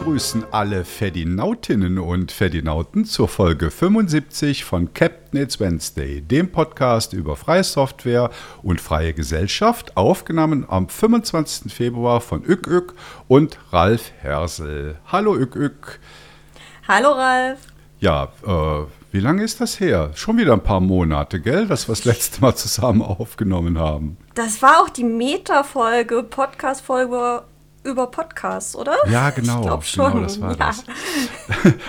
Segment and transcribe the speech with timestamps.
[0.00, 7.36] begrüßen alle Ferdinautinnen und Ferdinauten zur Folge 75 von Captain It's Wednesday, dem Podcast über
[7.36, 8.30] freie Software
[8.62, 11.70] und freie Gesellschaft, aufgenommen am 25.
[11.70, 12.94] Februar von Ük
[13.28, 14.96] und Ralf Hersel.
[15.06, 16.00] Hallo Ük
[16.88, 17.58] Hallo Ralf.
[17.98, 20.12] Ja, äh, wie lange ist das her?
[20.14, 24.16] Schon wieder ein paar Monate, gell, dass wir das letzte Mal zusammen aufgenommen haben.
[24.34, 27.42] Das war auch die Meta-Folge, Podcast-Folge
[27.84, 28.96] über Podcasts, oder?
[29.10, 29.78] Ja, genau.
[29.78, 30.12] Ich schon.
[30.12, 30.56] Genau, das war ja.
[30.56, 30.84] das.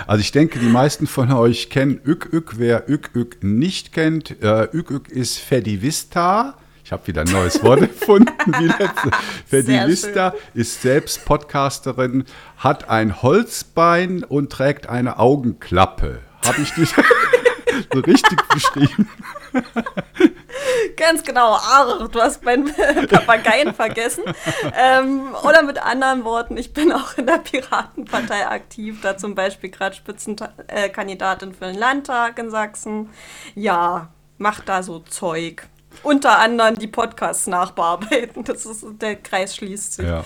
[0.08, 2.54] Also ich denke, die meisten von euch kennen Ük Ük.
[2.58, 6.56] Wer Ük Ük nicht kennt, äh, Ük Ük ist Fedivista.
[6.84, 8.74] Ich habe wieder ein neues Wort erfunden.
[9.46, 12.26] Fedivista ist selbst Podcasterin,
[12.58, 16.20] hat ein Holzbein und trägt eine Augenklappe.
[16.46, 16.94] Habe ich dich
[17.94, 19.10] so richtig beschrieben?
[20.98, 22.74] Ganz genau, Arr, du hast meinen
[23.08, 24.24] Papageien vergessen.
[24.78, 29.70] Ähm, oder mit anderen Worten, ich bin auch in der Piratenpartei aktiv, da zum Beispiel
[29.70, 33.10] gerade Spitzenkandidatin für den Landtag in Sachsen.
[33.56, 35.68] Ja, macht da so Zeug.
[36.04, 38.44] Unter anderem die Podcasts nachbearbeiten.
[38.44, 40.06] Das ist, der Kreis schließt sich.
[40.06, 40.24] Ja.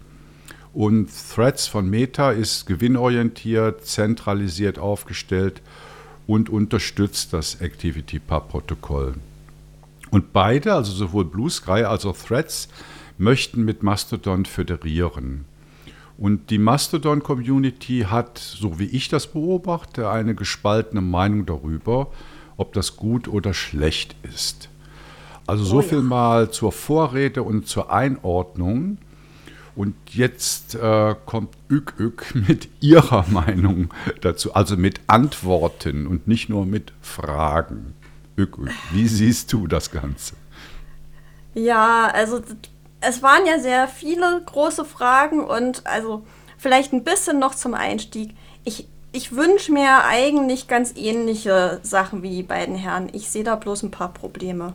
[0.74, 5.62] Und Threads von Meta ist gewinnorientiert, zentralisiert aufgestellt
[6.28, 9.16] und unterstützt das ActivityPub-Protokoll.
[10.12, 12.70] Und beide, also sowohl Blue Sky als auch Threads,
[13.18, 15.46] möchten mit Mastodon föderieren.
[16.18, 22.12] Und die Mastodon-Community hat, so wie ich das beobachte, eine gespaltene Meinung darüber,
[22.58, 24.71] ob das gut oder schlecht ist.
[25.48, 25.88] Also so oh ja.
[25.88, 28.98] viel mal zur Vorrede und zur Einordnung.
[29.76, 36.50] Und jetzt äh, kommt Ük Ük mit ihrer Meinung dazu, also mit Antworten und nicht
[36.50, 37.94] nur mit Fragen.
[38.38, 40.36] Ük Ük, wie siehst du das Ganze?
[41.54, 42.42] Ja, also
[43.02, 46.24] es waren ja sehr viele große Fragen und also
[46.58, 48.36] vielleicht ein bisschen noch zum Einstieg.
[48.64, 53.10] Ich, ich wünsche mir eigentlich ganz ähnliche Sachen wie die beiden Herren.
[53.12, 54.74] Ich sehe da bloß ein paar Probleme.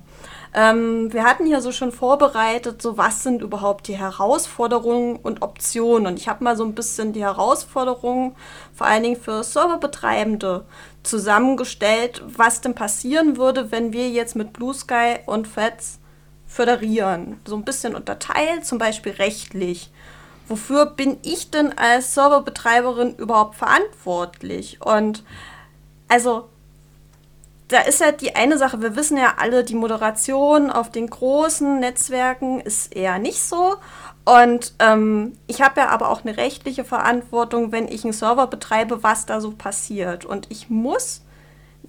[0.56, 6.06] Ähm, wir hatten hier so schon vorbereitet, so was sind überhaupt die Herausforderungen und Optionen.
[6.06, 8.34] Und ich habe mal so ein bisschen die Herausforderungen,
[8.74, 10.64] vor allen Dingen für Serverbetreibende,
[11.02, 16.00] zusammengestellt, was denn passieren würde, wenn wir jetzt mit Blue Sky und Feds
[16.46, 17.38] föderieren.
[17.44, 19.92] So ein bisschen unterteilt, zum Beispiel rechtlich.
[20.48, 24.80] Wofür bin ich denn als Serverbetreiberin überhaupt verantwortlich?
[24.80, 25.22] Und
[26.08, 26.48] also
[27.68, 31.80] da ist ja die eine Sache, wir wissen ja alle, die Moderation auf den großen
[31.80, 33.76] Netzwerken ist eher nicht so.
[34.24, 39.02] Und ähm, ich habe ja aber auch eine rechtliche Verantwortung, wenn ich einen Server betreibe,
[39.02, 40.24] was da so passiert.
[40.24, 41.22] Und ich muss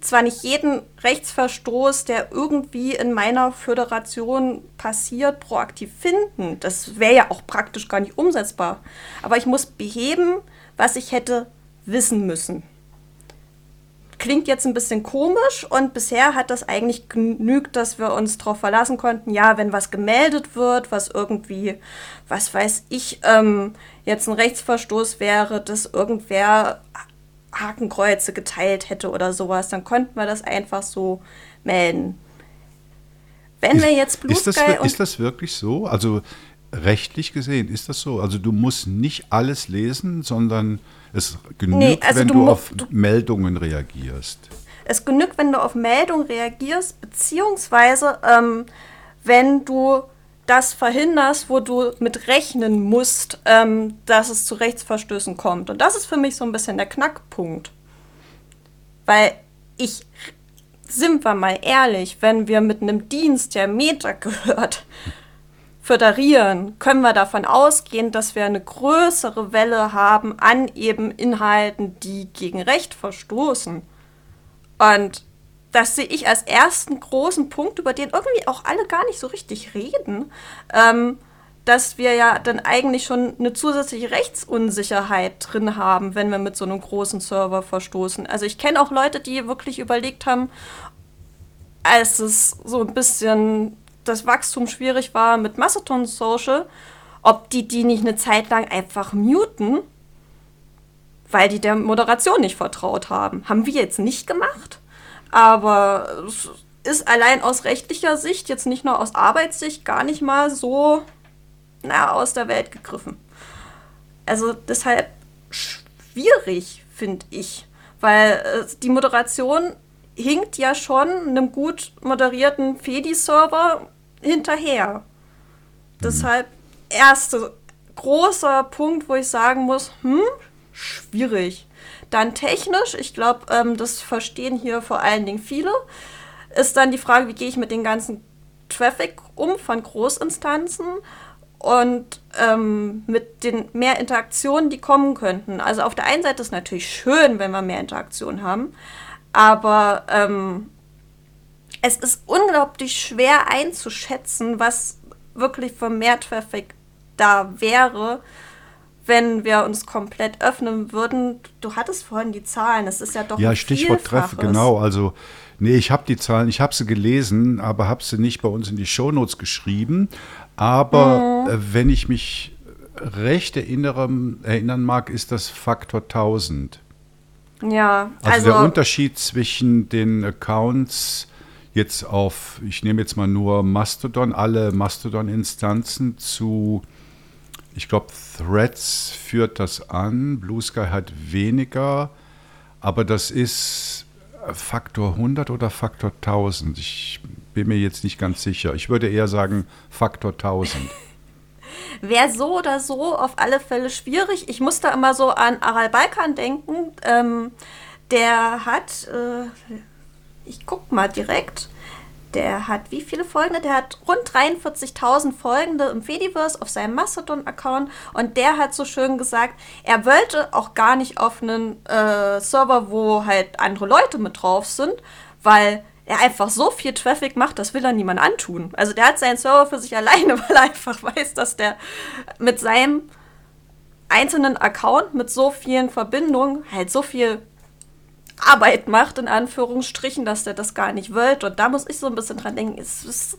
[0.00, 6.58] zwar nicht jeden Rechtsverstoß, der irgendwie in meiner Föderation passiert, proaktiv finden.
[6.60, 8.80] Das wäre ja auch praktisch gar nicht umsetzbar.
[9.22, 10.38] Aber ich muss beheben,
[10.76, 11.46] was ich hätte
[11.86, 12.62] wissen müssen.
[14.18, 18.58] Klingt jetzt ein bisschen komisch und bisher hat das eigentlich genügt, dass wir uns darauf
[18.58, 21.76] verlassen konnten, ja, wenn was gemeldet wird, was irgendwie,
[22.26, 23.74] was weiß ich, ähm,
[24.04, 26.80] jetzt ein Rechtsverstoß wäre, dass irgendwer
[27.52, 31.22] Hakenkreuze geteilt hätte oder sowas, dann konnten wir das einfach so
[31.64, 32.18] melden.
[33.60, 35.86] Wenn wir jetzt Blue ist das, ist das wirklich so?
[35.86, 36.22] Also
[36.72, 38.20] rechtlich gesehen ist das so?
[38.20, 40.80] Also du musst nicht alles lesen, sondern
[41.12, 44.38] es genügt, nee, also wenn du, du auf du, Meldungen reagierst.
[44.84, 48.66] Es genügt, wenn du auf Meldungen reagierst, beziehungsweise ähm,
[49.24, 50.02] wenn du
[50.48, 55.68] das verhinderst, wo du mit rechnen musst, ähm, dass es zu Rechtsverstößen kommt.
[55.68, 57.70] Und das ist für mich so ein bisschen der Knackpunkt.
[59.04, 59.32] Weil
[59.76, 60.06] ich,
[60.88, 64.86] sind wir mal ehrlich, wenn wir mit einem Dienst, der Meta gehört,
[65.88, 72.26] föderieren, können wir davon ausgehen, dass wir eine größere Welle haben an eben Inhalten, die
[72.26, 73.80] gegen Recht verstoßen.
[74.78, 75.24] Und
[75.72, 79.28] das sehe ich als ersten großen Punkt, über den irgendwie auch alle gar nicht so
[79.28, 80.30] richtig reden,
[80.74, 81.16] ähm,
[81.64, 86.66] dass wir ja dann eigentlich schon eine zusätzliche Rechtsunsicherheit drin haben, wenn wir mit so
[86.66, 88.26] einem großen Server verstoßen.
[88.26, 90.50] Also ich kenne auch Leute, die wirklich überlegt haben,
[91.82, 96.66] als es so ein bisschen das Wachstum schwierig war mit Mastodon Social,
[97.22, 99.80] ob die die nicht eine Zeit lang einfach muten,
[101.30, 103.44] weil die der Moderation nicht vertraut haben.
[103.48, 104.80] Haben wir jetzt nicht gemacht,
[105.30, 106.48] aber es
[106.84, 111.02] ist allein aus rechtlicher Sicht, jetzt nicht nur aus Arbeitssicht, gar nicht mal so
[111.82, 113.18] na, aus der Welt gegriffen.
[114.26, 115.08] Also deshalb
[115.50, 117.66] schwierig, finde ich,
[118.00, 119.74] weil äh, die Moderation
[120.14, 123.88] hinkt ja schon einem gut moderierten Fedi-Server
[124.22, 125.04] hinterher.
[126.02, 126.46] Deshalb
[126.88, 127.52] erster
[127.96, 130.22] großer Punkt, wo ich sagen muss, hm,
[130.72, 131.66] schwierig.
[132.10, 135.72] Dann technisch, ich glaube, ähm, das verstehen hier vor allen Dingen viele,
[136.56, 138.24] ist dann die Frage, wie gehe ich mit den ganzen
[138.68, 140.86] Traffic um von Großinstanzen
[141.58, 145.60] und ähm, mit den mehr Interaktionen, die kommen könnten.
[145.60, 148.74] Also auf der einen Seite ist es natürlich schön, wenn wir mehr Interaktion haben,
[149.32, 150.70] aber ähm,
[151.82, 154.98] es ist unglaublich schwer einzuschätzen, was
[155.34, 156.74] wirklich für mehr Traffic
[157.16, 158.20] da wäre,
[159.06, 161.40] wenn wir uns komplett öffnen würden.
[161.60, 164.78] Du hattest vorhin die Zahlen, es ist ja doch Ja, Stichwort Traffic, genau.
[164.78, 165.14] Also,
[165.58, 168.68] nee, ich habe die Zahlen, ich habe sie gelesen, aber habe sie nicht bei uns
[168.68, 170.08] in die Shownotes geschrieben.
[170.56, 171.50] Aber mhm.
[171.50, 172.56] äh, wenn ich mich
[172.96, 174.08] recht erinnere,
[174.42, 176.80] erinnern mag, ist das Faktor 1000.
[177.62, 181.28] Ja, also, also der Unterschied zwischen den Accounts
[181.74, 186.82] jetzt auf, ich nehme jetzt mal nur Mastodon, alle Mastodon-Instanzen zu,
[187.74, 188.06] ich glaube,
[188.36, 192.10] Threads führt das an, Blue Sky hat weniger,
[192.80, 194.06] aber das ist
[194.52, 196.78] Faktor 100 oder Faktor 1000.
[196.78, 197.20] Ich
[197.54, 198.74] bin mir jetzt nicht ganz sicher.
[198.74, 200.82] Ich würde eher sagen Faktor 1000.
[202.00, 204.48] Wäre so oder so auf alle Fälle schwierig.
[204.48, 206.92] Ich muss da immer so an Aral Balkan denken.
[207.02, 207.50] Ähm,
[208.10, 209.74] der hat, äh,
[210.48, 211.68] ich guck mal direkt,
[212.34, 213.60] der hat wie viele Folgende?
[213.60, 219.16] Der hat rund 43.000 Folgende im Fediverse auf seinem Mastodon-Account und der hat so schön
[219.16, 224.42] gesagt, er wollte auch gar nicht auf einen äh, Server, wo halt andere Leute mit
[224.42, 224.94] drauf sind,
[225.42, 228.72] weil er einfach so viel Traffic macht, das will er niemand antun.
[228.76, 231.76] Also der hat seinen Server für sich alleine, weil er einfach weiß, dass der
[232.38, 233.02] mit seinem
[234.08, 237.42] einzelnen Account mit so vielen Verbindungen halt so viel
[238.40, 241.36] Arbeit macht, in Anführungsstrichen, dass der das gar nicht will.
[241.42, 243.38] Und da muss ich so ein bisschen dran denken, es ist,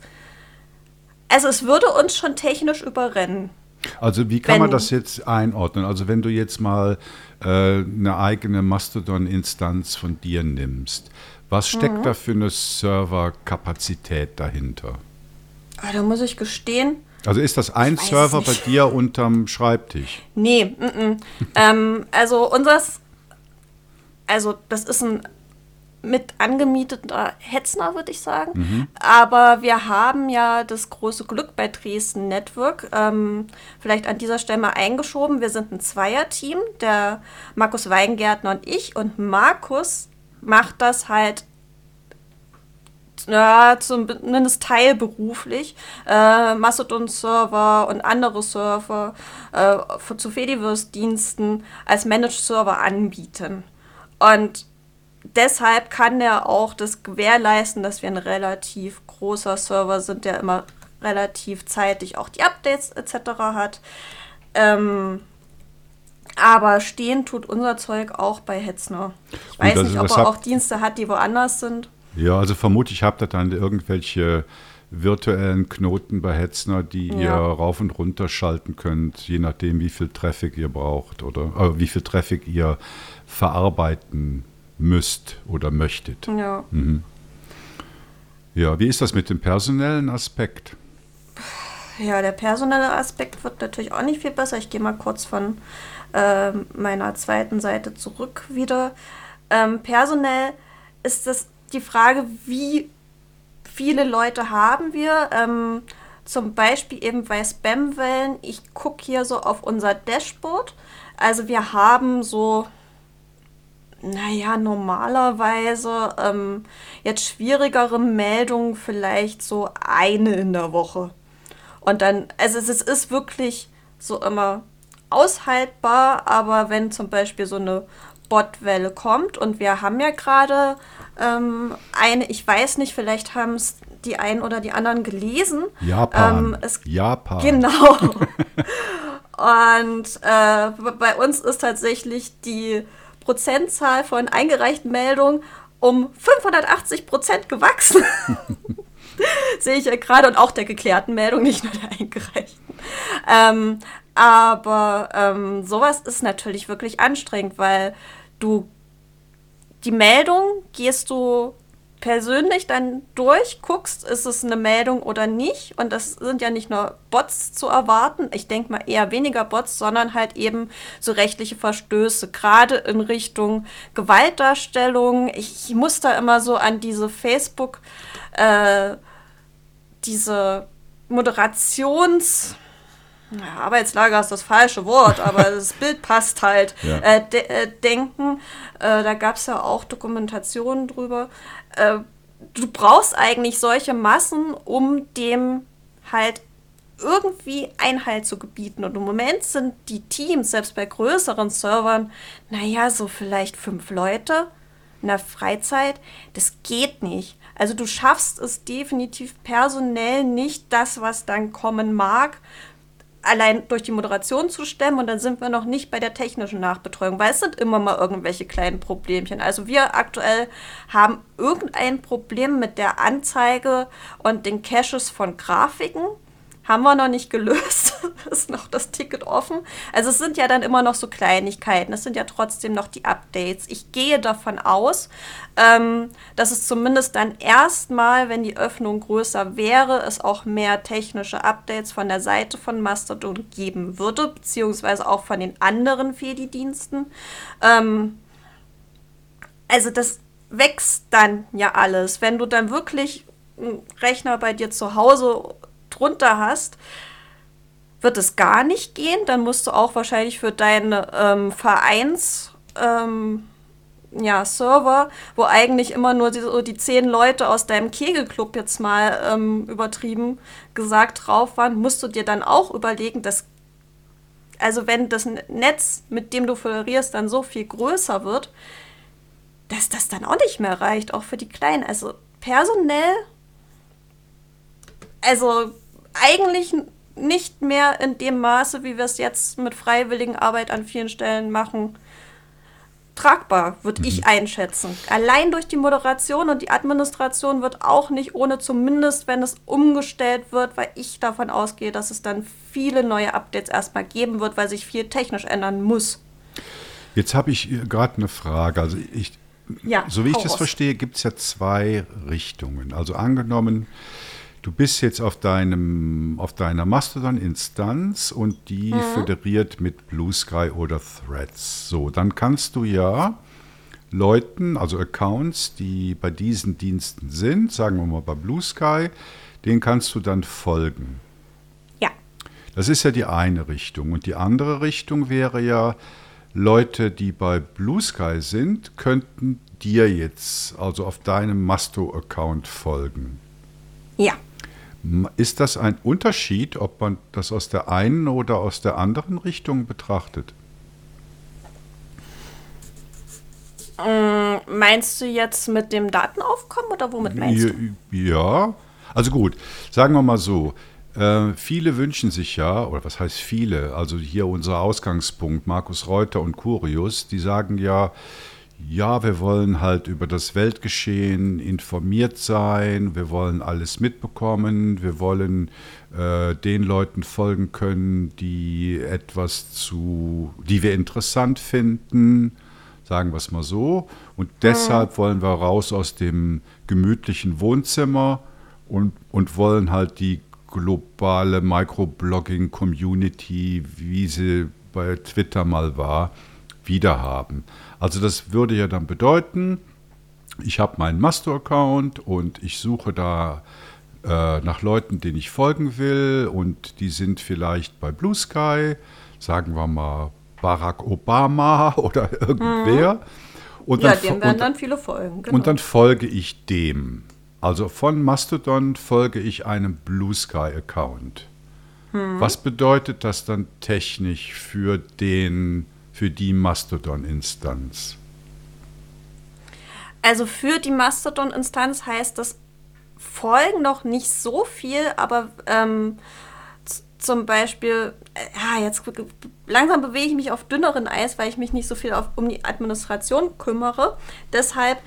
[1.28, 3.50] also es würde uns schon technisch überrennen.
[4.02, 5.86] Also wie kann wenn, man das jetzt einordnen?
[5.86, 6.98] Also wenn du jetzt mal
[7.44, 11.10] äh, eine eigene Mastodon-Instanz von dir nimmst,
[11.50, 12.04] was steckt mhm.
[12.04, 14.96] da für eine Serverkapazität dahinter?
[15.78, 16.98] Ah, da muss ich gestehen.
[17.26, 20.22] Also ist das ein Server bei dir unterm Schreibtisch?
[20.36, 21.18] Nee, m -m.
[21.56, 23.00] ähm, also unseres,
[24.30, 25.22] also das ist ein
[26.02, 28.52] mit angemieteter Hetzner, würde ich sagen.
[28.56, 28.88] Mhm.
[29.00, 32.90] Aber wir haben ja das große Glück bei Dresden Network.
[32.94, 33.48] Ähm,
[33.80, 35.42] vielleicht an dieser Stelle mal eingeschoben.
[35.42, 37.22] Wir sind ein Zweierteam, der
[37.56, 38.96] Markus Weingärtner und ich.
[38.96, 40.08] Und Markus
[40.42, 41.44] macht das halt
[43.28, 45.76] ja, zumindest teilberuflich,
[46.08, 49.14] äh, Mastodon-Server und andere Server
[49.52, 49.78] äh,
[50.16, 53.66] zu Fediverse-Diensten als Managed-Server anbieten.
[54.20, 54.66] Und
[55.24, 60.66] deshalb kann er auch das gewährleisten, dass wir ein relativ großer Server sind, der immer
[61.02, 63.38] relativ zeitig auch die Updates etc.
[63.38, 63.82] hat.
[64.54, 65.22] Ähm,
[66.36, 69.14] aber stehen tut unser Zeug auch bei Hetzner.
[69.54, 71.90] Ich weiß nicht, ob er auch Dienste hat, die woanders sind.
[72.16, 74.46] Ja, also vermutlich habt ihr dann irgendwelche
[74.92, 77.16] virtuellen Knoten bei Hetzner, die ja.
[77.16, 81.80] ihr rauf und runter schalten könnt, je nachdem, wie viel Traffic ihr braucht oder äh,
[81.80, 82.78] wie viel Traffic ihr
[83.30, 84.44] verarbeiten
[84.78, 86.28] müsst oder möchtet.
[86.28, 86.66] Ja.
[86.72, 87.04] Mhm.
[88.56, 90.76] Ja, wie ist das mit dem personellen Aspekt?
[92.00, 94.58] Ja, der personelle Aspekt wird natürlich auch nicht viel besser.
[94.58, 95.58] Ich gehe mal kurz von
[96.14, 98.92] äh, meiner zweiten Seite zurück wieder.
[99.50, 100.54] Ähm, personell
[101.04, 102.90] ist das die Frage, wie
[103.64, 105.30] viele Leute haben wir?
[105.32, 105.84] Ähm,
[106.26, 108.38] zum Beispiel eben bei Spamwellen.
[108.42, 110.74] Ich gucke hier so auf unser Dashboard.
[111.18, 112.68] Also wir haben so,
[114.02, 116.64] naja, normalerweise ähm,
[117.04, 121.12] jetzt schwierigere Meldungen vielleicht so eine in der Woche.
[121.82, 124.64] Und dann, also es ist wirklich so immer
[125.10, 127.86] aushaltbar, aber wenn zum Beispiel so eine
[128.30, 130.78] Botwelle kommt und wir haben ja gerade
[131.20, 135.66] ähm, eine, ich weiß nicht, vielleicht haben es die einen oder die anderen gelesen.
[135.82, 136.38] Japan.
[136.38, 137.42] Ähm, es, Japan.
[137.42, 137.98] Genau.
[139.98, 142.86] und äh, bei uns ist tatsächlich die
[143.30, 145.44] Prozentzahl von eingereichten Meldungen
[145.80, 148.04] um 580 Prozent gewachsen.
[149.60, 152.74] Sehe ich ja gerade und auch der geklärten Meldung, nicht nur der eingereichten.
[153.30, 153.80] Ähm,
[154.16, 157.94] aber ähm, sowas ist natürlich wirklich anstrengend, weil
[158.40, 158.68] du
[159.84, 161.54] die Meldung gehst du
[162.00, 165.78] persönlich dann durch, guckst, ist es eine Meldung oder nicht.
[165.78, 169.78] Und das sind ja nicht nur Bots zu erwarten, ich denke mal eher weniger Bots,
[169.78, 173.66] sondern halt eben so rechtliche Verstöße, gerade in Richtung
[173.96, 175.30] Gewaltdarstellung.
[175.30, 177.80] Ich, ich muss da immer so an diese Facebook,
[178.34, 178.96] äh,
[180.06, 180.68] diese
[181.10, 182.56] Moderations-
[183.32, 186.74] ja, Arbeitslager ist das falsche Wort, aber das Bild passt halt.
[186.82, 186.98] Ja.
[186.98, 188.42] Äh, de äh, denken,
[188.80, 191.30] äh, da gab es ja auch Dokumentationen drüber.
[191.80, 192.00] Äh,
[192.54, 195.66] du brauchst eigentlich solche Massen, um dem
[196.12, 196.42] halt
[197.02, 198.84] irgendwie Einhalt zu gebieten.
[198.84, 202.12] Und im Moment sind die Teams, selbst bei größeren Servern,
[202.50, 204.48] naja, so vielleicht fünf Leute.
[205.02, 206.00] in der Freizeit,
[206.34, 207.38] das geht nicht.
[207.56, 212.38] Also du schaffst es definitiv personell nicht, das, was dann kommen mag,
[213.22, 216.60] allein durch die Moderation zu stemmen und dann sind wir noch nicht bei der technischen
[216.60, 219.42] Nachbetreuung, weil es sind immer mal irgendwelche kleinen Problemchen.
[219.42, 220.48] Also wir aktuell
[220.88, 223.88] haben irgendein Problem mit der Anzeige
[224.20, 226.08] und den Caches von Grafiken
[226.70, 227.90] haben wir noch nicht gelöst.
[228.32, 229.60] ist noch das Ticket offen.
[229.92, 231.92] Also es sind ja dann immer noch so Kleinigkeiten.
[231.92, 233.66] Es sind ja trotzdem noch die Updates.
[233.68, 235.10] Ich gehe davon aus,
[235.58, 241.44] ähm, dass es zumindest dann erstmal, wenn die Öffnung größer wäre, es auch mehr technische
[241.44, 247.08] Updates von der Seite von Mastodon geben würde, beziehungsweise auch von den anderen Fedi-Diensten.
[247.62, 248.20] Ähm,
[249.68, 250.20] also das
[250.52, 252.22] wächst dann ja alles.
[252.22, 253.26] Wenn du dann wirklich
[253.58, 255.56] einen Rechner bei dir zu Hause
[256.00, 256.78] drunter hast,
[258.02, 259.20] wird es gar nicht gehen.
[259.26, 263.48] Dann musst du auch wahrscheinlich für deinen ähm, Vereins ähm,
[264.12, 268.80] ja, Server, wo eigentlich immer nur die, so die zehn Leute aus deinem Kegelclub jetzt
[268.80, 270.40] mal ähm, übertrieben
[270.74, 273.46] gesagt drauf waren, musst du dir dann auch überlegen, dass
[274.58, 278.52] also wenn das Netz, mit dem du föderierst, dann so viel größer wird,
[279.70, 281.84] dass das dann auch nicht mehr reicht, auch für die Kleinen.
[281.84, 283.16] Also personell
[285.22, 285.72] also
[286.22, 286.74] eigentlich
[287.16, 291.52] nicht mehr in dem Maße, wie wir es jetzt mit freiwilligen Arbeit an vielen Stellen
[291.52, 291.98] machen,
[293.20, 294.08] tragbar, würde mhm.
[294.08, 294.98] ich einschätzen.
[295.10, 300.52] Allein durch die Moderation und die Administration wird auch nicht ohne, zumindest wenn es umgestellt
[300.52, 304.70] wird, weil ich davon ausgehe, dass es dann viele neue Updates erstmal geben wird, weil
[304.70, 306.24] sich viel technisch ändern muss.
[307.16, 308.80] Jetzt habe ich gerade eine Frage.
[308.80, 309.34] Also ich,
[309.84, 312.94] ja, so wie ich das verstehe, gibt es ja zwei Richtungen.
[312.94, 313.88] Also angenommen,
[314.62, 319.02] Du bist jetzt auf, deinem, auf deiner Mastodon-Instanz und die mhm.
[319.14, 321.88] föderiert mit Blue Sky oder Threads.
[321.88, 323.38] So, dann kannst du ja
[324.12, 329.10] Leuten, also Accounts, die bei diesen Diensten sind, sagen wir mal bei Blue Sky,
[329.64, 331.22] denen kannst du dann folgen.
[332.02, 332.10] Ja.
[332.76, 334.12] Das ist ja die eine Richtung.
[334.12, 335.96] Und die andere Richtung wäre ja,
[336.54, 343.40] Leute, die bei Blue Sky sind, könnten dir jetzt, also auf deinem Masto-Account folgen.
[344.18, 344.34] Ja.
[345.38, 349.86] Ist das ein Unterschied, ob man das aus der einen oder aus der anderen Richtung
[349.86, 350.54] betrachtet?
[354.06, 357.96] Ähm, meinst du jetzt mit dem Datenaufkommen oder womit meinst du?
[358.12, 358.74] Ja,
[359.14, 359.56] also gut,
[359.92, 360.74] sagen wir mal so.
[361.16, 366.42] Äh, viele wünschen sich ja, oder was heißt viele, also hier unser Ausgangspunkt, Markus Reuter
[366.42, 368.12] und Curius, die sagen ja,
[368.88, 375.70] ja, wir wollen halt über das Weltgeschehen informiert sein, wir wollen alles mitbekommen, wir wollen
[376.18, 382.54] äh, den Leuten folgen können, die etwas zu, die wir interessant finden,
[383.04, 384.08] sagen wir es mal so.
[384.38, 388.42] Und deshalb wollen wir raus aus dem gemütlichen Wohnzimmer
[388.88, 396.32] und, und wollen halt die globale Microblogging-Community, wie sie bei Twitter mal war,
[396.90, 397.64] wiederhaben.
[398.00, 399.80] Also das würde ja dann bedeuten,
[400.62, 403.64] ich habe meinen Master-Account und ich suche da
[404.24, 408.96] äh, nach Leuten, denen ich folgen will und die sind vielleicht bei Blue Sky,
[409.40, 413.14] sagen wir mal Barack Obama oder irgendwer.
[413.14, 413.20] Mhm.
[413.86, 415.42] Und ja, dem werden dann viele folgen.
[415.44, 415.56] Genau.
[415.56, 417.24] Und dann folge ich dem.
[417.62, 421.48] Also von Mastodon folge ich einem Blue Sky Account.
[422.12, 422.40] Mhm.
[422.40, 425.86] Was bedeutet das dann technisch für den
[426.20, 428.18] für die Mastodon-Instanz?
[430.22, 432.58] Also für die Mastodon-Instanz heißt das
[433.16, 436.18] Folgen noch nicht so viel, aber ähm,
[437.20, 439.04] zum Beispiel, äh, ja, jetzt
[439.66, 442.50] langsam bewege ich mich auf dünneren Eis, weil ich mich nicht so viel auf, um
[442.50, 444.18] die Administration kümmere.
[444.52, 445.00] Deshalb,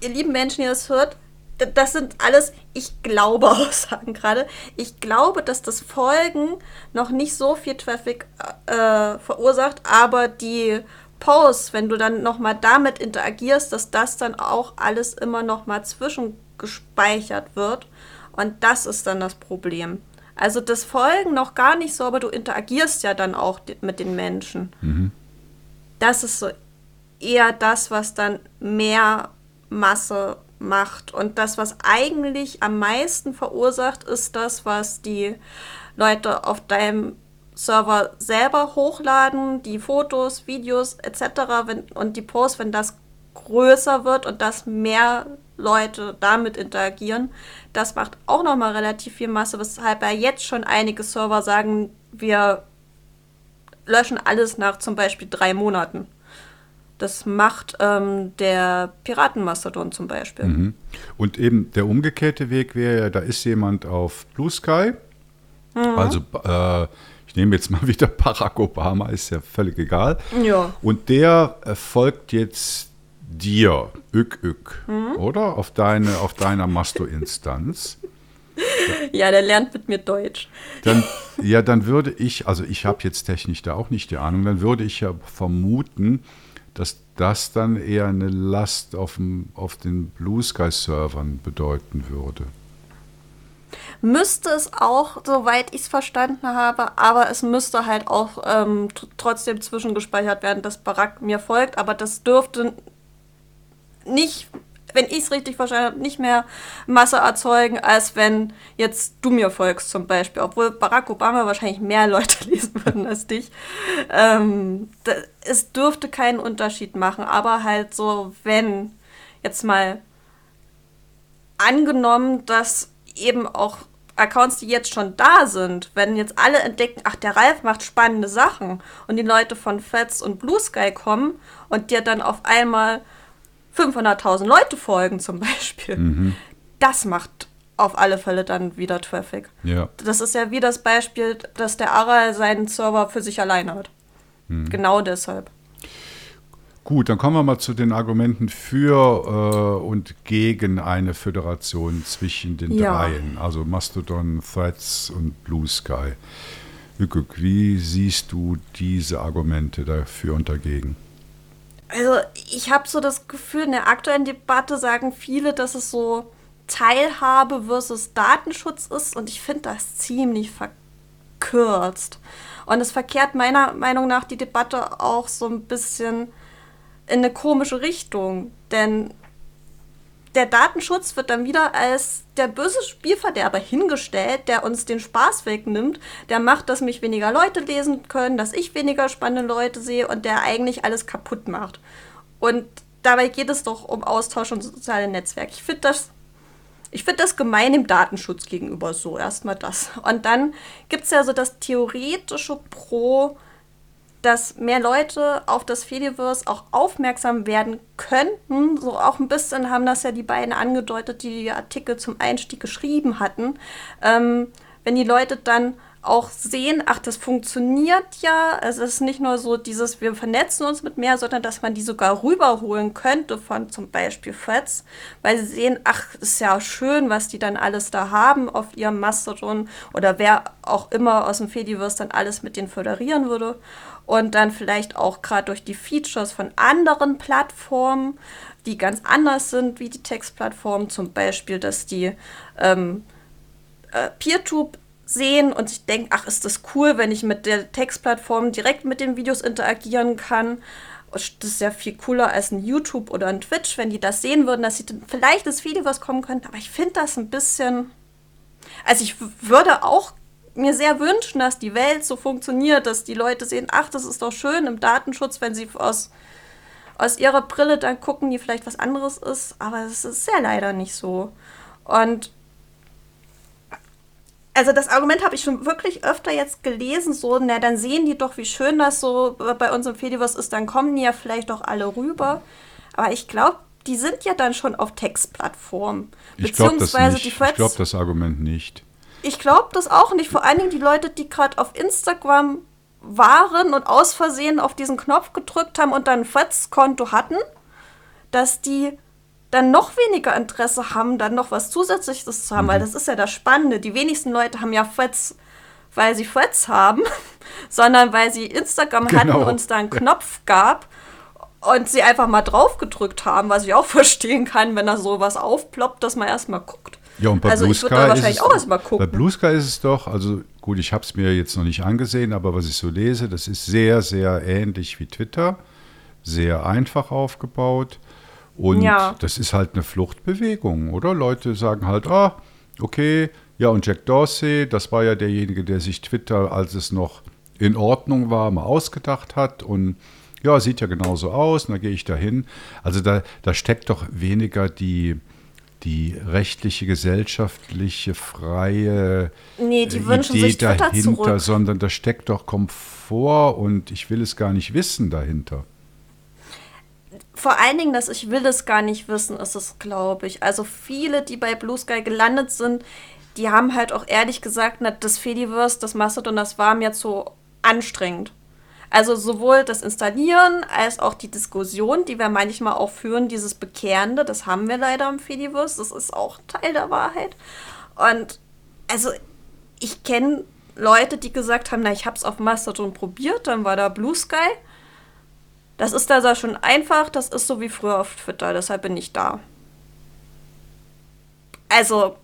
[0.00, 1.16] ihr lieben Menschen, die das hört,
[1.58, 4.46] das sind alles, ich glaube, Aussagen gerade.
[4.76, 6.56] Ich glaube, dass das Folgen
[6.92, 8.26] noch nicht so viel Traffic
[8.66, 10.80] äh, verursacht, aber die
[11.20, 17.56] Posts, wenn du dann nochmal damit interagierst, dass das dann auch alles immer nochmal zwischengespeichert
[17.56, 17.86] wird.
[18.32, 20.02] Und das ist dann das Problem.
[20.34, 24.14] Also das Folgen noch gar nicht so, aber du interagierst ja dann auch mit den
[24.14, 24.70] Menschen.
[24.82, 25.10] Mhm.
[25.98, 26.50] Das ist so
[27.18, 29.30] eher das, was dann mehr
[29.70, 31.12] Masse macht.
[31.12, 35.36] Und das, was eigentlich am meisten verursacht, ist das, was die
[35.96, 37.16] Leute auf deinem
[37.54, 41.22] Server selber hochladen, die Fotos, Videos etc.
[41.64, 42.96] Wenn, und die Posts, wenn das
[43.34, 47.30] größer wird und dass mehr Leute damit interagieren,
[47.72, 52.64] das macht auch nochmal relativ viel Masse, weshalb ja jetzt schon einige Server sagen, wir
[53.86, 56.06] löschen alles nach zum Beispiel drei Monaten.
[56.98, 60.46] Das macht ähm, der Piratenmastodon zum Beispiel.
[60.46, 60.74] Mhm.
[61.18, 64.92] Und eben der umgekehrte Weg wäre ja, da ist jemand auf Blue Sky.
[65.74, 65.80] Mhm.
[65.98, 66.84] Also äh,
[67.26, 70.16] ich nehme jetzt mal wieder Barack Obama, ist ja völlig egal.
[70.42, 70.72] Ja.
[70.80, 72.90] Und der äh, folgt jetzt
[73.28, 75.16] dir, Ük Ük, Mhm.
[75.16, 75.58] oder?
[75.58, 77.98] Auf, deine, auf deiner Masto-Instanz.
[79.12, 80.48] Ja, der lernt mit mir Deutsch.
[80.82, 81.04] Dann,
[81.42, 84.62] ja, dann würde ich, also ich habe jetzt technisch da auch nicht die Ahnung, dann
[84.62, 86.22] würde ich ja vermuten,
[86.76, 92.44] dass das dann eher eine Last auf, dem, auf den Blue Sky Servern bedeuten würde.
[94.02, 99.60] Müsste es auch, soweit ich es verstanden habe, aber es müsste halt auch ähm, trotzdem
[99.60, 102.74] zwischengespeichert werden, dass Barack mir folgt, aber das dürfte
[104.04, 104.48] nicht,
[104.92, 106.44] wenn ich es richtig verstanden habe, nicht mehr
[106.86, 112.06] Masse erzeugen, als wenn jetzt du mir folgst zum Beispiel, obwohl Barack Obama wahrscheinlich mehr
[112.08, 113.50] Leute lesen würden als dich.
[114.10, 115.12] Ähm, da,
[115.44, 118.92] es dürfte keinen Unterschied machen, aber halt so, wenn
[119.42, 120.00] jetzt mal
[121.58, 123.78] angenommen, dass eben auch
[124.16, 128.28] Accounts, die jetzt schon da sind, wenn jetzt alle entdecken, ach, der Ralf macht spannende
[128.28, 133.02] Sachen und die Leute von Fats und Blue Sky kommen und dir dann auf einmal
[133.76, 136.32] 500.000 Leute folgen zum Beispiel,
[136.78, 139.48] das macht auf alle Fälle dann wieder Traffic.
[139.62, 139.90] Ja.
[139.98, 143.90] Das ist ja wie das Beispiel, dass der Aral seinen Server für sich alleine hat.
[144.48, 145.50] Genau deshalb.
[146.84, 149.24] Gut, dann kommen wir mal zu den Argumenten für
[149.82, 152.96] äh, und gegen eine Föderation zwischen den Ja.
[152.96, 156.12] dreien, also Mastodon, Threads und Blue Sky.
[156.98, 160.94] Wie siehst du diese Argumente dafür und dagegen?
[161.88, 166.32] Also ich habe so das Gefühl, in der aktuellen Debatte sagen viele, dass es so
[166.66, 172.18] Teilhabe versus Datenschutz ist und ich finde das ziemlich verkürzt.
[172.66, 176.32] Und es verkehrt meiner Meinung nach die Debatte auch so ein bisschen
[177.06, 179.14] in eine komische Richtung, denn
[180.36, 185.98] der Datenschutz wird dann wieder als der böse Spielverderber hingestellt, der uns den Spaß wegnimmt,
[186.28, 190.26] der macht, dass mich weniger Leute lesen können, dass ich weniger spannende Leute sehe und
[190.26, 191.80] der eigentlich alles kaputt macht.
[192.38, 192.66] Und
[193.02, 195.52] dabei geht es doch um Austausch und soziale Netzwerke.
[195.54, 196.10] Ich finde das,
[196.90, 199.16] ich finde das gemein dem Datenschutz gegenüber so.
[199.16, 199.90] Erstmal das.
[200.02, 200.52] Und dann
[200.90, 203.38] gibt es ja so das theoretische Pro,
[204.22, 208.76] dass mehr Leute auf das Fediverse auch aufmerksam werden könnten.
[208.76, 212.60] So auch ein bisschen haben das ja die beiden angedeutet, die die Artikel zum Einstieg
[212.60, 213.58] geschrieben hatten.
[214.02, 214.48] Ähm,
[214.84, 215.74] wenn die Leute dann
[216.06, 218.58] auch sehen, ach, das funktioniert ja.
[218.62, 221.82] Es ist nicht nur so dieses, wir vernetzen uns mit mehr, sondern dass man die
[221.82, 224.84] sogar rüberholen könnte von zum Beispiel Threads,
[225.22, 229.00] weil sie sehen, ach, ist ja schön, was die dann alles da haben auf ihrem
[229.00, 233.58] Mastodon oder wer auch immer aus dem Fediverse dann alles mit denen föderieren würde.
[234.06, 238.18] Und dann vielleicht auch gerade durch die Features von anderen Plattformen,
[238.64, 242.12] die ganz anders sind wie die Textplattformen, zum Beispiel, dass die
[242.58, 243.04] ähm,
[243.92, 248.52] äh, PeerTube sehen und sich denken, ach, ist das cool, wenn ich mit der Textplattform
[248.52, 250.62] direkt mit den Videos interagieren kann.
[251.12, 254.46] Das ist ja viel cooler als ein YouTube oder ein Twitch, wenn die das sehen
[254.46, 256.48] würden, dass sie vielleicht das Video was kommen könnte.
[256.48, 257.90] Aber ich finde das ein bisschen.
[258.84, 260.12] Also ich würde auch
[260.56, 264.22] mir sehr wünschen, dass die Welt so funktioniert, dass die Leute sehen, ach, das ist
[264.22, 266.10] doch schön im Datenschutz, wenn sie aus,
[266.98, 269.56] aus ihrer Brille dann gucken, die vielleicht was anderes ist.
[269.58, 271.32] Aber es ist ja leider nicht so.
[271.84, 272.30] Und
[274.56, 278.16] also das Argument habe ich schon wirklich öfter jetzt gelesen, so, na, dann sehen die
[278.16, 281.50] doch, wie schön das so bei uns im Fediverse ist, dann kommen die ja vielleicht
[281.50, 282.40] doch alle rüber.
[282.94, 286.10] Aber ich glaube, die sind ja dann schon auf Textplattformen.
[286.38, 287.24] Ich glaube das Beziehungsweise nicht.
[287.26, 288.85] die Ich glaube das Argument nicht.
[289.26, 290.30] Ich glaube das auch nicht.
[290.30, 292.58] Vor allen Dingen die Leute, die gerade auf Instagram
[293.00, 297.36] waren und aus Versehen auf diesen Knopf gedrückt haben und dann ein Threads-Konto hatten,
[298.30, 298.96] dass die
[299.50, 303.16] dann noch weniger Interesse haben, dann noch was Zusätzliches zu haben, weil das ist ja
[303.16, 303.80] das Spannende.
[303.80, 305.36] Die wenigsten Leute haben ja Threads,
[305.94, 307.02] weil sie Threads haben,
[307.68, 309.48] sondern weil sie Instagram hatten Genau.
[309.48, 310.86] und es da einen Knopf gab
[311.62, 315.36] und sie einfach mal drauf gedrückt haben, was ich auch verstehen kann, wenn da sowas
[315.36, 316.98] aufploppt, dass man erstmal guckt.
[317.18, 318.84] Ja, und bei also Blue ich würde Sky da ist wahrscheinlich es, auch erstmal Bei
[318.84, 319.10] gucken.
[319.10, 322.32] Blue Sky ist es doch, also gut, ich habe es mir jetzt noch nicht angesehen,
[322.32, 325.58] aber was ich so lese, das ist sehr, sehr ähnlich wie Twitter,
[326.22, 327.98] sehr einfach aufgebaut
[328.56, 329.14] und Ja.
[329.18, 331.14] das ist halt eine Fluchtbewegung, oder?
[331.14, 332.36] Leute sagen halt, ah,
[332.80, 337.22] okay, ja und Jack Dorsey, das war ja derjenige, der sich Twitter, als es noch
[337.58, 339.96] in Ordnung war, mal ausgedacht hat und
[340.42, 342.44] ja, sieht ja genauso aus, und da gehe ich da hin.
[342.82, 345.16] Also da, da steckt doch weniger die,
[345.82, 351.40] die rechtliche, gesellschaftliche, freie Nee, die äh, Idee dahinter, zurück.
[351.40, 355.64] sondern da steckt doch Komfort und ich will es gar nicht wissen dahinter.
[357.34, 360.42] vor allen Dingen, dass ich will es gar nicht wissen, ist es, glaube ich.
[360.42, 362.84] Also viele, die bei Blue Sky gelandet sind,
[363.36, 367.26] die haben halt auch ehrlich gesagt, na, das Fediverse, das Mastodon, das war mir zu
[367.62, 368.32] anstrengend.
[368.90, 374.24] Also sowohl das Installieren als auch die Diskussion, die wir manchmal auch führen, dieses Bekehrende,
[374.24, 377.36] das haben wir leider im Fediverse, das ist auch Teil der Wahrheit.
[377.96, 378.38] Und
[378.90, 379.10] also
[379.80, 380.44] ich kenne
[380.76, 384.14] Leute, die gesagt haben, na, ich habe es auf Mastodon probiert, dann war da Blue
[384.14, 384.36] Sky.
[385.78, 389.12] Das ist da schon einfach, das ist so wie früher auf Twitter, deshalb bin ich
[389.12, 389.40] da.
[391.68, 392.16] Also,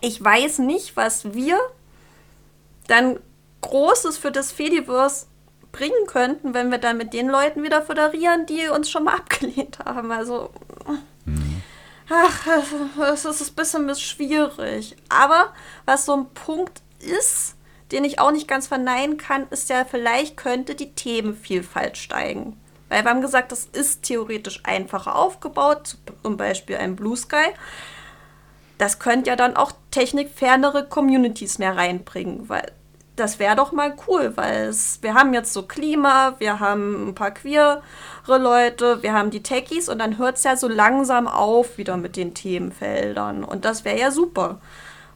[0.00, 1.58] ich weiß nicht, was wir
[2.88, 3.18] dann
[3.66, 5.26] Großes für das Fediverse
[5.72, 9.78] bringen könnten, wenn wir dann mit den Leuten wieder föderieren, die uns schon mal abgelehnt
[9.84, 10.10] haben.
[10.10, 10.50] Also,
[11.24, 11.62] mhm.
[12.08, 12.46] ach,
[13.12, 14.96] es ist ein bisschen schwierig.
[15.08, 15.52] Aber
[15.84, 17.56] was so ein Punkt ist,
[17.92, 22.58] den ich auch nicht ganz verneinen kann, ist ja, vielleicht könnte die Themenvielfalt steigen.
[22.88, 27.52] Weil wir haben gesagt, das ist theoretisch einfacher aufgebaut, zum Beispiel ein Blue Sky.
[28.78, 32.72] Das könnte ja dann auch technikfernere Communities mehr reinbringen, weil
[33.16, 37.14] das wäre doch mal cool, weil es, wir haben jetzt so Klima, wir haben ein
[37.14, 37.82] paar queere
[38.26, 42.16] Leute, wir haben die Techies und dann hört es ja so langsam auf wieder mit
[42.16, 44.60] den Themenfeldern und das wäre ja super.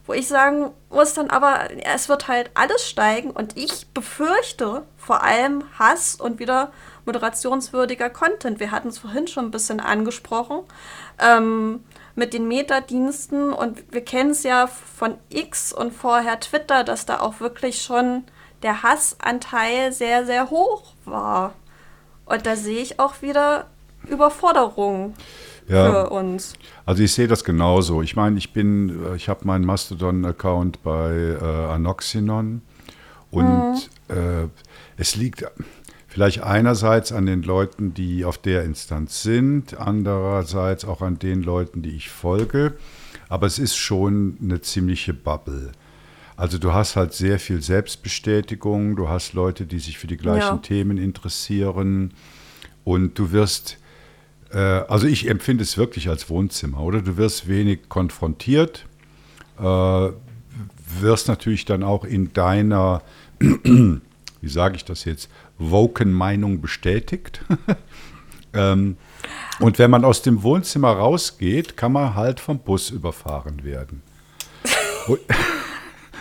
[0.06, 5.22] Wo ich sagen muss dann aber, es wird halt alles steigen und ich befürchte vor
[5.22, 6.72] allem Hass und wieder
[7.04, 8.60] moderationswürdiger Content.
[8.60, 10.60] Wir hatten es vorhin schon ein bisschen angesprochen.
[11.20, 17.06] Ähm, mit den Metadiensten und wir kennen es ja von X und vorher Twitter, dass
[17.06, 18.24] da auch wirklich schon
[18.62, 21.54] der Hassanteil sehr, sehr hoch war.
[22.26, 23.66] Und da sehe ich auch wieder
[24.08, 25.14] Überforderung
[25.68, 26.54] ja, für uns.
[26.86, 28.02] Also ich sehe das genauso.
[28.02, 32.62] Ich meine, ich bin, äh, ich habe meinen Mastodon-Account bei äh, Anoxinon
[33.30, 34.14] und mhm.
[34.14, 34.48] äh,
[34.96, 35.44] es liegt
[36.10, 41.82] Vielleicht einerseits an den Leuten, die auf der Instanz sind, andererseits auch an den Leuten,
[41.82, 42.74] die ich folge.
[43.28, 45.70] Aber es ist schon eine ziemliche Bubble.
[46.36, 50.56] Also du hast halt sehr viel Selbstbestätigung, du hast Leute, die sich für die gleichen
[50.56, 50.56] ja.
[50.56, 52.12] Themen interessieren
[52.82, 53.78] und du wirst,
[54.52, 57.02] äh, also ich empfinde es wirklich als Wohnzimmer, oder?
[57.02, 58.86] Du wirst wenig konfrontiert,
[59.60, 60.08] äh,
[61.00, 63.02] wirst natürlich dann auch in deiner,
[64.40, 67.42] wie sage ich das jetzt, Woken-Meinung bestätigt.
[68.54, 68.96] ähm,
[69.58, 74.02] und wenn man aus dem Wohnzimmer rausgeht, kann man halt vom Bus überfahren werden.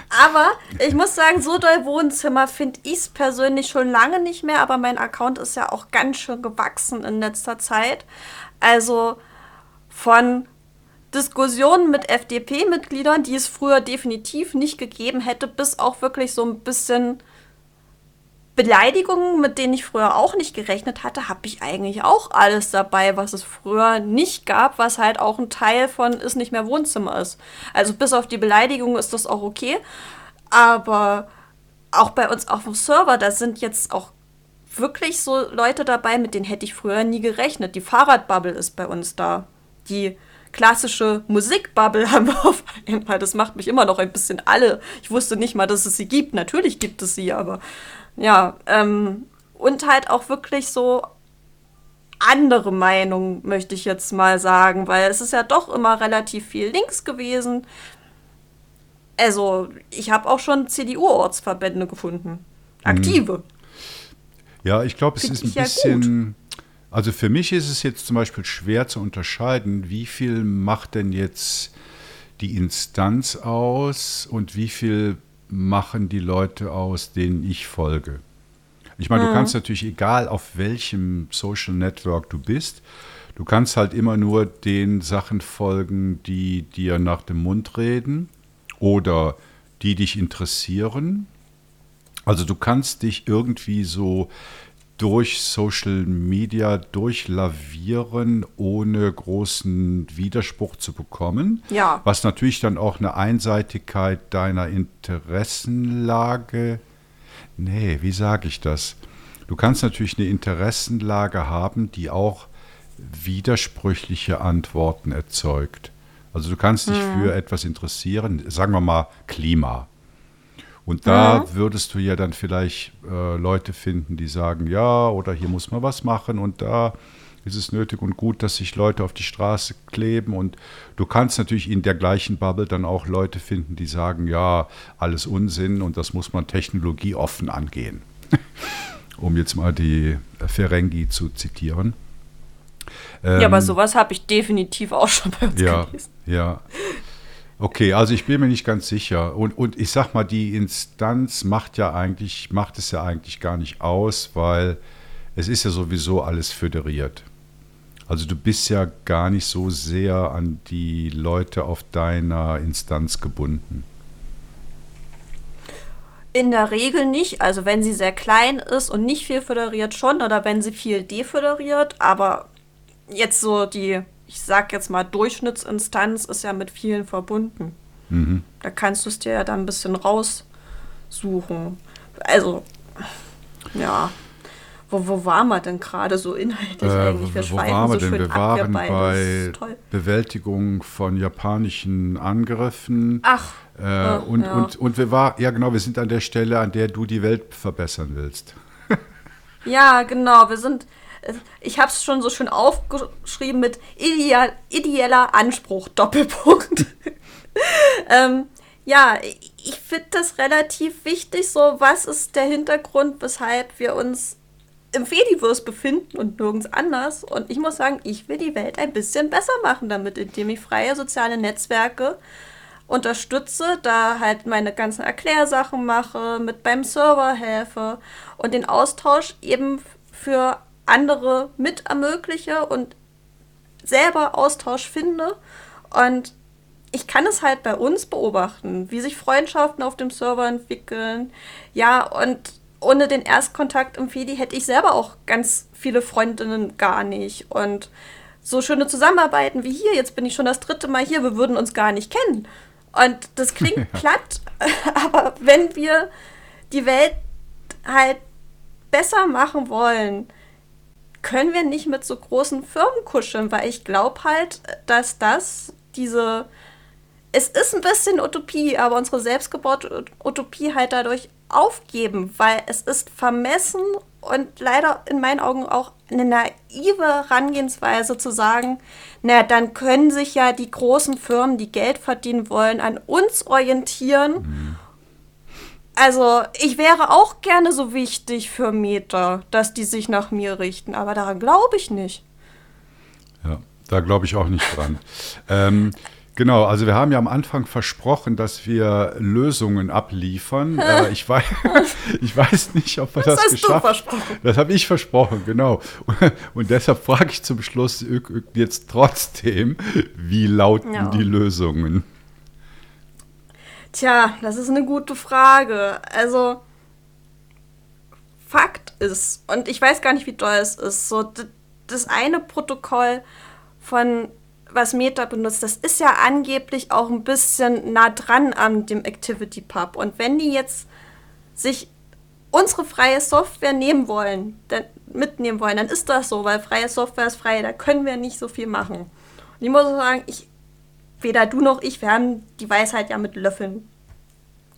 [0.10, 0.52] aber
[0.86, 4.78] ich muss sagen, so doll Wohnzimmer finde ich es persönlich schon lange nicht mehr, aber
[4.78, 8.06] mein Account ist ja auch ganz schön gewachsen in letzter Zeit.
[8.60, 9.18] Also
[9.90, 10.48] von
[11.14, 16.60] Diskussionen mit FDP-Mitgliedern, die es früher definitiv nicht gegeben hätte, bis auch wirklich so ein
[16.60, 17.22] bisschen
[18.60, 23.16] Beleidigungen, mit denen ich früher auch nicht gerechnet hatte, habe ich eigentlich auch alles dabei,
[23.16, 27.18] was es früher nicht gab, was halt auch ein Teil von ist nicht mehr Wohnzimmer
[27.20, 27.40] ist.
[27.74, 29.78] Also bis auf die Beleidigung ist das auch okay.
[30.50, 31.30] Aber
[31.92, 34.12] auch bei uns auf dem Server, da sind jetzt auch
[34.76, 37.76] wirklich so Leute dabei, mit denen hätte ich früher nie gerechnet.
[37.76, 39.48] Die Fahrradbubble ist bei uns da.
[39.88, 40.18] Die
[40.52, 43.20] klassische Musikbubble haben wir auf einmal.
[43.20, 44.82] Das macht mich immer noch ein bisschen alle.
[45.02, 46.34] Ich wusste nicht mal, dass es sie gibt.
[46.34, 47.62] Natürlich gibt es sie, aber
[48.20, 51.04] ja, ähm, und halt auch wirklich so
[52.20, 56.70] andere Meinung, möchte ich jetzt mal sagen, weil es ist ja doch immer relativ viel
[56.70, 57.66] links gewesen.
[59.18, 62.46] Also, ich habe auch schon CDU-Ortsverbände gefunden.
[62.84, 63.40] Aktive.
[63.40, 63.44] Mhm.
[64.64, 66.36] Ja, ich glaube, es Find ist ein bisschen.
[66.38, 66.40] Ja
[66.92, 71.12] also für mich ist es jetzt zum Beispiel schwer zu unterscheiden, wie viel macht denn
[71.12, 71.72] jetzt
[72.42, 75.18] die Instanz aus und wie viel
[75.50, 78.20] machen die Leute aus, denen ich folge.
[78.98, 79.28] Ich meine, mhm.
[79.28, 82.82] du kannst natürlich, egal auf welchem Social Network du bist,
[83.36, 88.30] du kannst halt immer nur den Sachen folgen, die dir nach dem Mund reden
[88.80, 89.36] oder
[89.82, 91.28] die dich interessieren.
[92.26, 94.30] Also du kannst dich irgendwie so
[95.00, 101.64] durch Social Media durchlavieren, ohne großen Widerspruch zu bekommen.
[101.70, 102.02] Ja.
[102.04, 106.80] Was natürlich dann auch eine Einseitigkeit deiner Interessenlage.
[107.58, 108.98] Nee, wie sage ich das?
[109.48, 112.48] Du kannst natürlich eine Interessenlage haben, die auch
[112.98, 115.94] widersprüchliche Antworten erzeugt.
[116.34, 117.22] Also du kannst dich hm.
[117.22, 119.88] für etwas interessieren, sagen wir mal Klima.
[120.90, 121.54] Und da mhm.
[121.54, 125.84] würdest du ja dann vielleicht äh, Leute finden, die sagen, ja, oder hier muss man
[125.84, 126.94] was machen und da
[127.46, 130.34] ist es nötig und gut, dass sich Leute auf die Straße kleben.
[130.34, 130.56] Und
[130.96, 135.28] du kannst natürlich in der gleichen Bubble dann auch Leute finden, die sagen, ja, alles
[135.28, 138.02] Unsinn und das muss man technologieoffen angehen.
[139.18, 141.94] um jetzt mal die Ferengi zu zitieren.
[143.24, 146.10] Ähm, ja, aber ähm, sowas habe ich definitiv auch schon bei uns ja, gelesen.
[146.26, 146.62] Ja,
[147.62, 149.36] Okay, also ich bin mir nicht ganz sicher.
[149.36, 153.58] Und, und ich sag mal, die Instanz macht ja eigentlich, macht es ja eigentlich gar
[153.58, 154.78] nicht aus, weil
[155.36, 157.24] es ist ja sowieso alles föderiert.
[158.08, 163.84] Also du bist ja gar nicht so sehr an die Leute auf deiner Instanz gebunden.
[166.32, 167.42] In der Regel nicht.
[167.42, 171.04] Also wenn sie sehr klein ist und nicht viel föderiert schon oder wenn sie viel
[171.04, 172.48] deföderiert, aber
[173.10, 177.74] jetzt so die ich sag jetzt mal, Durchschnittsinstanz ist ja mit vielen verbunden.
[178.10, 178.44] Mhm.
[178.62, 181.78] Da kannst du es dir ja dann ein bisschen raussuchen.
[182.20, 182.64] Also,
[183.74, 184.12] ja.
[184.92, 187.34] Wo, wo waren wir denn gerade so inhaltlich äh, eigentlich?
[187.34, 188.20] Wir wo waren wir so denn?
[188.20, 189.52] Wir waren bei
[189.90, 193.22] Bewältigung von japanischen Angriffen.
[193.24, 193.54] Ach.
[193.80, 194.54] Äh, ach, und, ja.
[194.54, 197.24] und, und wir waren, ja genau, wir sind an der Stelle, an der du die
[197.24, 198.54] Welt verbessern willst.
[199.66, 200.48] ja, genau.
[200.52, 200.86] Wir sind,
[201.62, 206.86] ich habe es schon so schön aufgeschrieben mit ideal, ideeller Anspruch, Doppelpunkt.
[208.10, 208.48] ähm,
[208.86, 214.38] ja, ich finde das relativ wichtig, so was ist der Hintergrund, weshalb wir uns
[214.92, 217.24] im Fediverse befinden und nirgends anders.
[217.24, 220.60] Und ich muss sagen, ich will die Welt ein bisschen besser machen damit, indem ich
[220.60, 222.18] freie soziale Netzwerke
[222.88, 228.00] unterstütze, da halt meine ganzen Erklärsachen mache, mit beim Server helfe
[228.38, 230.58] und den Austausch eben für
[230.90, 232.96] andere mit ermögliche und
[233.84, 235.36] selber Austausch finde.
[235.96, 236.34] Und
[236.92, 241.32] ich kann es halt bei uns beobachten, wie sich Freundschaften auf dem Server entwickeln.
[241.74, 247.04] Ja, und ohne den Erstkontakt im Fedi hätte ich selber auch ganz viele Freundinnen gar
[247.04, 247.52] nicht.
[247.52, 247.90] Und
[248.42, 251.58] so schöne Zusammenarbeiten wie hier, jetzt bin ich schon das dritte Mal hier, wir würden
[251.58, 252.48] uns gar nicht kennen.
[252.94, 254.42] Und das klingt platt,
[254.96, 256.10] aber wenn wir
[256.72, 257.16] die Welt
[257.86, 258.18] halt
[258.92, 260.28] besser machen wollen,
[261.22, 266.46] können wir nicht mit so großen Firmen kuscheln, weil ich glaube halt, dass das diese.
[267.32, 273.10] Es ist ein bisschen Utopie, aber unsere selbstgebaute Utopie halt dadurch aufgeben, weil es ist
[273.12, 273.82] vermessen
[274.22, 278.80] und leider in meinen Augen auch eine naive Herangehensweise zu sagen,
[279.22, 284.78] na, dann können sich ja die großen Firmen, die Geld verdienen wollen, an uns orientieren.
[286.00, 290.96] Also, ich wäre auch gerne so wichtig für Meta, dass die sich nach mir richten,
[290.96, 292.24] aber daran glaube ich nicht.
[293.44, 293.60] Ja,
[293.90, 294.98] da glaube ich auch nicht dran.
[295.50, 295.92] ähm,
[296.40, 300.80] Genau, also wir haben ja am Anfang versprochen, dass wir Lösungen abliefern.
[300.80, 301.44] äh, ich, weiß,
[302.22, 304.22] ich weiß nicht, ob wir das, das geschafft haben.
[304.42, 305.82] Das habe ich versprochen, genau.
[306.54, 308.06] Und deshalb frage ich zum Schluss
[308.54, 309.76] jetzt trotzdem,
[310.16, 311.10] wie lauten ja.
[311.10, 312.06] die Lösungen?
[313.92, 316.02] Tja, das ist eine gute Frage.
[316.14, 316.62] Also,
[318.48, 321.32] Fakt ist, und ich weiß gar nicht, wie toll es ist, so
[321.88, 323.22] das eine Protokoll
[323.80, 324.30] von
[324.72, 329.62] was Meta benutzt, das ist ja angeblich auch ein bisschen nah dran an dem Activity
[329.62, 329.96] Pub.
[329.96, 330.88] Und wenn die jetzt
[331.56, 331.90] sich
[332.52, 337.28] unsere freie Software nehmen wollen, dann mitnehmen wollen, dann ist das so, weil freie Software
[337.28, 338.98] ist frei, da können wir nicht so viel machen.
[338.98, 339.10] Und
[339.60, 340.49] ich muss sagen, ich
[341.22, 343.88] weder du noch ich, wir haben die Weisheit ja mit Löffeln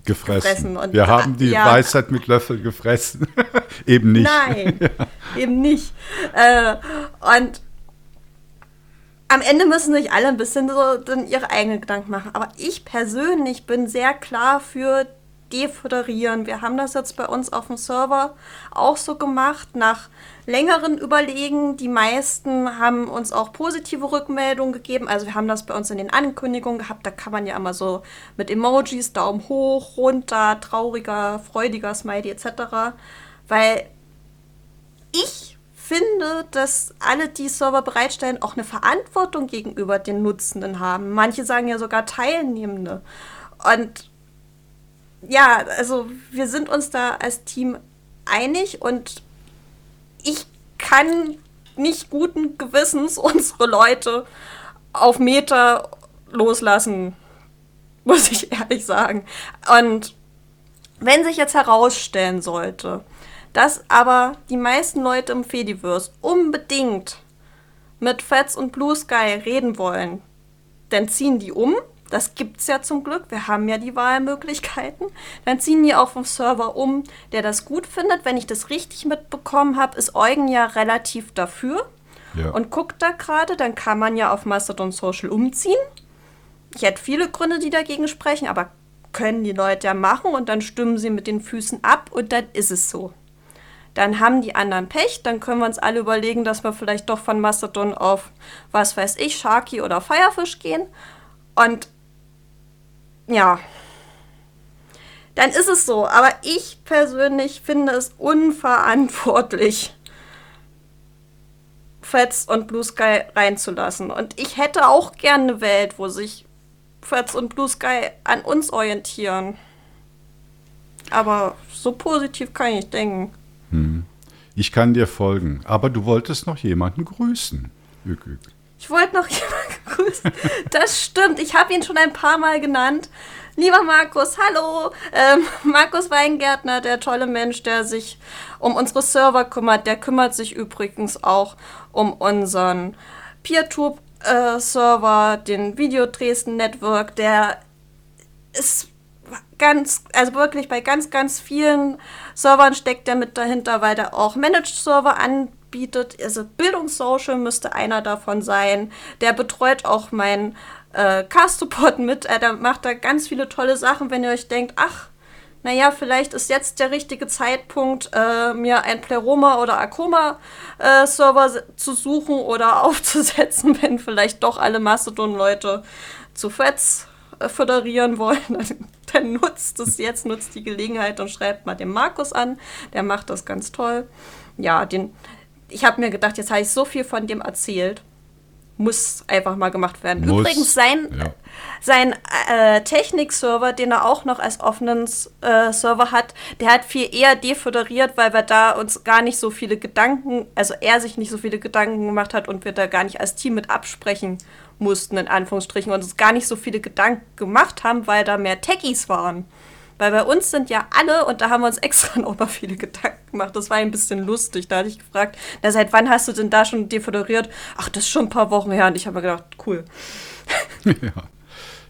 [0.05, 0.73] gefressen.
[0.75, 0.93] gefressen.
[0.93, 1.65] wir haben die ja.
[1.65, 3.27] Weisheit mit Löffeln gefressen.
[3.85, 4.29] eben nicht.
[4.47, 5.41] Nein, ja.
[5.41, 5.93] eben nicht.
[6.33, 6.75] Äh,
[7.37, 7.61] und
[9.27, 12.31] am Ende müssen sich alle ein bisschen so dann ihre eigenen Gedanken machen.
[12.33, 15.07] Aber ich persönlich bin sehr klar für
[15.53, 16.45] deföderieren.
[16.45, 18.35] Wir haben das jetzt bei uns auf dem Server
[18.71, 20.09] auch so gemacht, nach
[20.51, 21.77] längeren Überlegen.
[21.77, 25.07] Die meisten haben uns auch positive Rückmeldungen gegeben.
[25.07, 27.05] Also wir haben das bei uns in den Ankündigungen gehabt.
[27.05, 28.03] Da kann man ja immer so
[28.37, 32.93] mit Emojis, Daumen hoch, runter, trauriger, freudiger Smiley etc.
[33.47, 33.87] Weil
[35.13, 41.11] ich finde, dass alle, die Server bereitstellen, auch eine Verantwortung gegenüber den Nutzenden haben.
[41.11, 43.01] Manche sagen ja sogar Teilnehmende.
[43.73, 44.09] Und
[45.27, 47.77] ja, also wir sind uns da als Team
[48.25, 49.21] einig und
[50.23, 50.45] ich
[50.77, 51.37] kann
[51.75, 54.25] nicht guten Gewissens unsere Leute
[54.93, 55.89] auf Meter
[56.31, 57.15] loslassen,
[58.03, 59.25] muss ich ehrlich sagen.
[59.79, 60.15] Und
[60.99, 63.03] wenn sich jetzt herausstellen sollte,
[63.53, 67.17] dass aber die meisten Leute im Fediverse unbedingt
[67.99, 70.21] mit Fats und Blue Sky reden wollen,
[70.89, 71.75] dann ziehen die um
[72.11, 73.23] das gibt's ja zum Glück.
[73.29, 75.07] Wir haben ja die Wahlmöglichkeiten.
[75.45, 78.25] Dann ziehen die auch vom Server um, der das gut findet.
[78.25, 81.89] Wenn ich das richtig mitbekommen habe, ist Eugen ja relativ dafür
[82.35, 82.51] ja.
[82.51, 83.55] und guckt da gerade.
[83.55, 85.79] Dann kann man ja auf Mastodon Social umziehen.
[86.75, 88.71] Ich hätte viele Gründe, die dagegen sprechen, aber
[89.13, 92.45] können die Leute ja machen und dann stimmen sie mit den Füßen ab und dann
[92.53, 93.13] ist es so.
[93.93, 97.19] dann haben die anderen Pech, dann können wir uns alle überlegen, dass wir vielleicht doch
[97.19, 98.31] von Mastodon auf,
[98.71, 100.87] was weiß ich, Sharky oder Firefish gehen.
[101.55, 101.89] Und
[103.33, 103.59] ja,
[105.35, 106.07] dann ist es so.
[106.07, 109.95] Aber ich persönlich finde es unverantwortlich,
[112.01, 114.11] Fats und Blue Sky reinzulassen.
[114.11, 116.45] Und ich hätte auch gerne eine Welt, wo sich
[117.01, 119.57] Fats und Blue Sky an uns orientieren.
[121.09, 123.33] Aber so positiv kann ich denken.
[123.69, 124.05] Hm.
[124.55, 125.61] Ich kann dir folgen.
[125.63, 127.71] Aber du wolltest noch jemanden grüßen.
[128.05, 128.39] Ück, ück.
[128.81, 130.33] Ich wollte noch jemanden grüßen.
[130.71, 131.39] Das stimmt.
[131.39, 133.09] Ich habe ihn schon ein paar Mal genannt.
[133.55, 134.91] Lieber Markus, hallo.
[135.13, 138.17] Ähm, Markus Weingärtner, der tolle Mensch, der sich
[138.57, 139.85] um unsere Server kümmert.
[139.85, 141.57] Der kümmert sich übrigens auch
[141.91, 142.97] um unseren
[143.43, 147.15] PeerTube-Server, äh, den Video Dresden Network.
[147.17, 147.59] Der
[148.53, 148.87] ist
[149.59, 151.99] ganz, also wirklich bei ganz, ganz vielen
[152.33, 155.17] Servern steckt der mit dahinter, weil der auch Managed Server
[155.71, 156.17] anbietet.
[156.21, 158.91] Also Bildungssocial müsste einer davon sein.
[159.21, 160.55] Der betreut auch meinen
[160.93, 162.25] äh, Cast-Support mit.
[162.25, 165.07] Äh, der macht da ganz viele tolle Sachen, wenn ihr euch denkt, ach,
[165.63, 171.93] naja, vielleicht ist jetzt der richtige Zeitpunkt, äh, mir ein Pleroma oder Akoma-Server äh, zu
[171.93, 175.83] suchen oder aufzusetzen, wenn vielleicht doch alle Mastodon-Leute
[176.33, 177.07] zu Fets
[177.39, 178.39] äh, föderieren wollen.
[179.13, 182.57] Dann nutzt es jetzt, nutzt die Gelegenheit und schreibt mal den Markus an.
[182.93, 184.07] Der macht das ganz toll.
[184.57, 185.13] Ja, den,
[185.71, 188.01] ich habe mir gedacht, jetzt habe ich so viel von dem erzählt
[188.81, 190.27] muss einfach mal gemacht werden.
[190.27, 191.33] Muss, Übrigens, sein, ja.
[191.81, 192.15] sein
[192.49, 195.05] äh, Technik-Server, den er auch noch als offenen
[195.41, 199.51] äh, Server hat, der hat viel eher deföderiert, weil wir da uns gar nicht so
[199.51, 203.03] viele Gedanken, also er sich nicht so viele Gedanken gemacht hat und wir da gar
[203.03, 204.39] nicht als Team mit absprechen
[204.79, 208.61] mussten, in Anführungsstrichen, und uns gar nicht so viele Gedanken gemacht haben, weil da mehr
[208.61, 209.45] Techies waren.
[210.01, 212.75] Weil bei uns sind ja alle, und da haben wir uns extra noch mal viele
[212.75, 214.67] Gedanken gemacht, das war ein bisschen lustig.
[214.67, 217.51] Da hatte ich gefragt, na, seit wann hast du denn da schon defoderiert?
[217.77, 218.87] Ach, das ist schon ein paar Wochen her.
[218.87, 219.85] Und ich habe mir gedacht, cool.
[220.85, 221.11] Ja.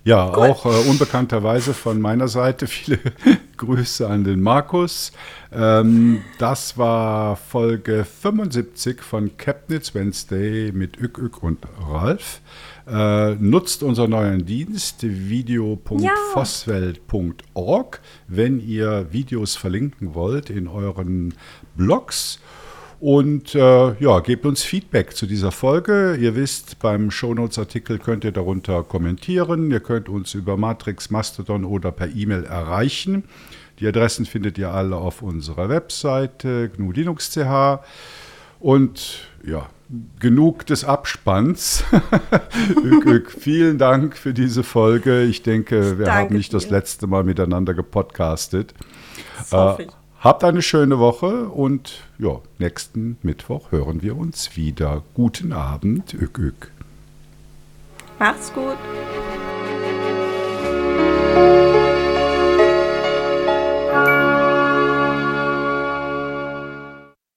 [0.03, 0.49] Ja, cool.
[0.49, 2.99] auch äh, unbekannterweise von meiner Seite viele
[3.57, 5.14] Grüße an den Markus.
[5.53, 12.41] Ähm, das war Folge 75 von Capnitz Wednesday mit Ük Ük und Ralf.
[12.92, 21.34] Äh, nutzt unseren neuen Dienst video.vosswelt.org, wenn ihr Videos verlinken wollt in euren
[21.78, 22.42] Blogs.
[23.00, 26.18] Und äh, ja, gebt uns Feedback zu dieser Folge.
[26.20, 29.72] Ihr wisst, beim Shownotes-Artikel könnt ihr darunter kommentieren.
[29.72, 33.24] Ihr könnt uns über Matrix, Mastodon oder per E-Mail erreichen.
[33.80, 37.80] Die Adressen findet ihr alle auf unserer Webseite gnu.linux.ch.
[38.62, 39.68] Und ja,
[40.20, 41.84] genug des Abspanns.
[43.39, 45.24] Vielen Dank für diese Folge.
[45.24, 46.57] Ich denke, wir Danke haben nicht dir.
[46.57, 48.74] das letzte Mal miteinander gepodcastet.
[49.51, 49.88] Äh,
[50.20, 55.03] habt eine schöne Woche und ja, nächsten Mittwoch hören wir uns wieder.
[55.14, 56.72] Guten Abend, Ük, Ük.
[58.20, 58.78] Macht's gut.